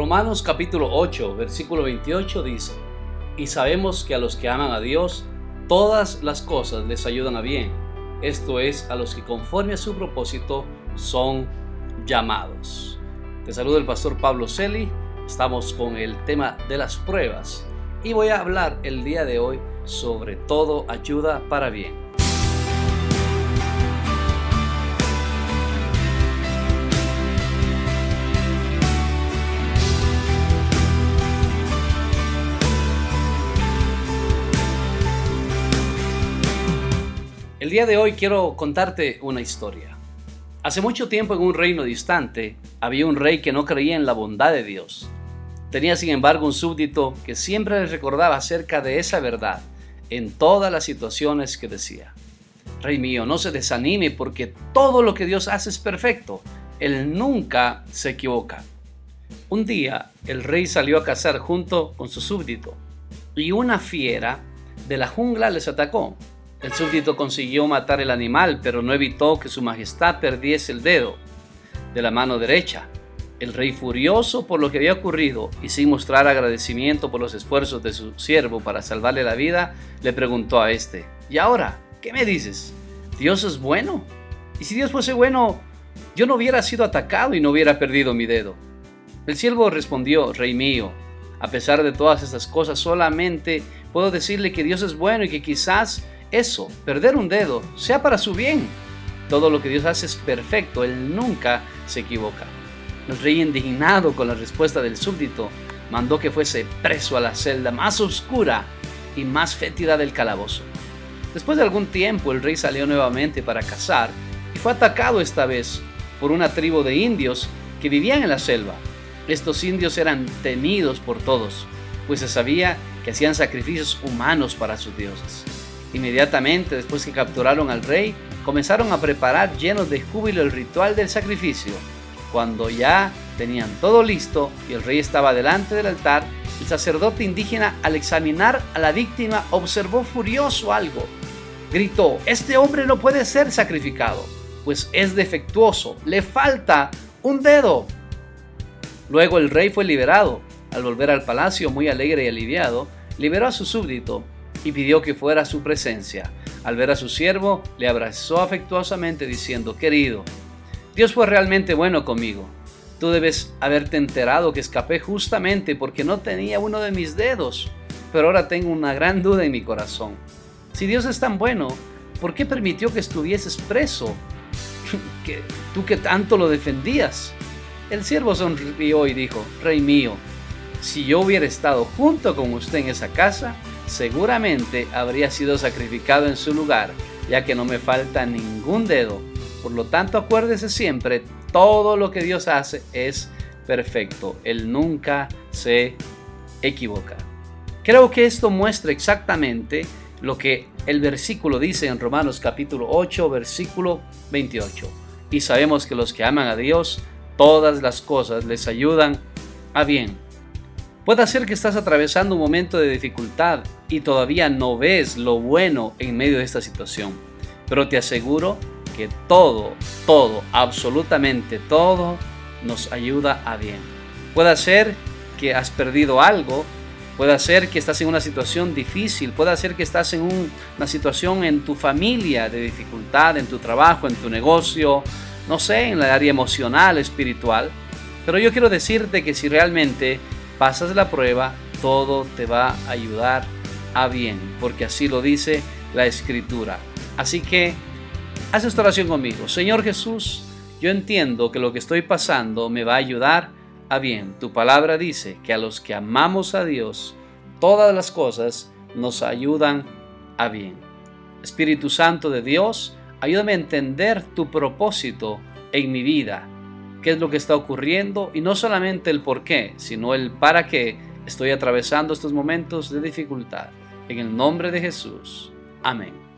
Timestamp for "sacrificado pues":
143.50-144.88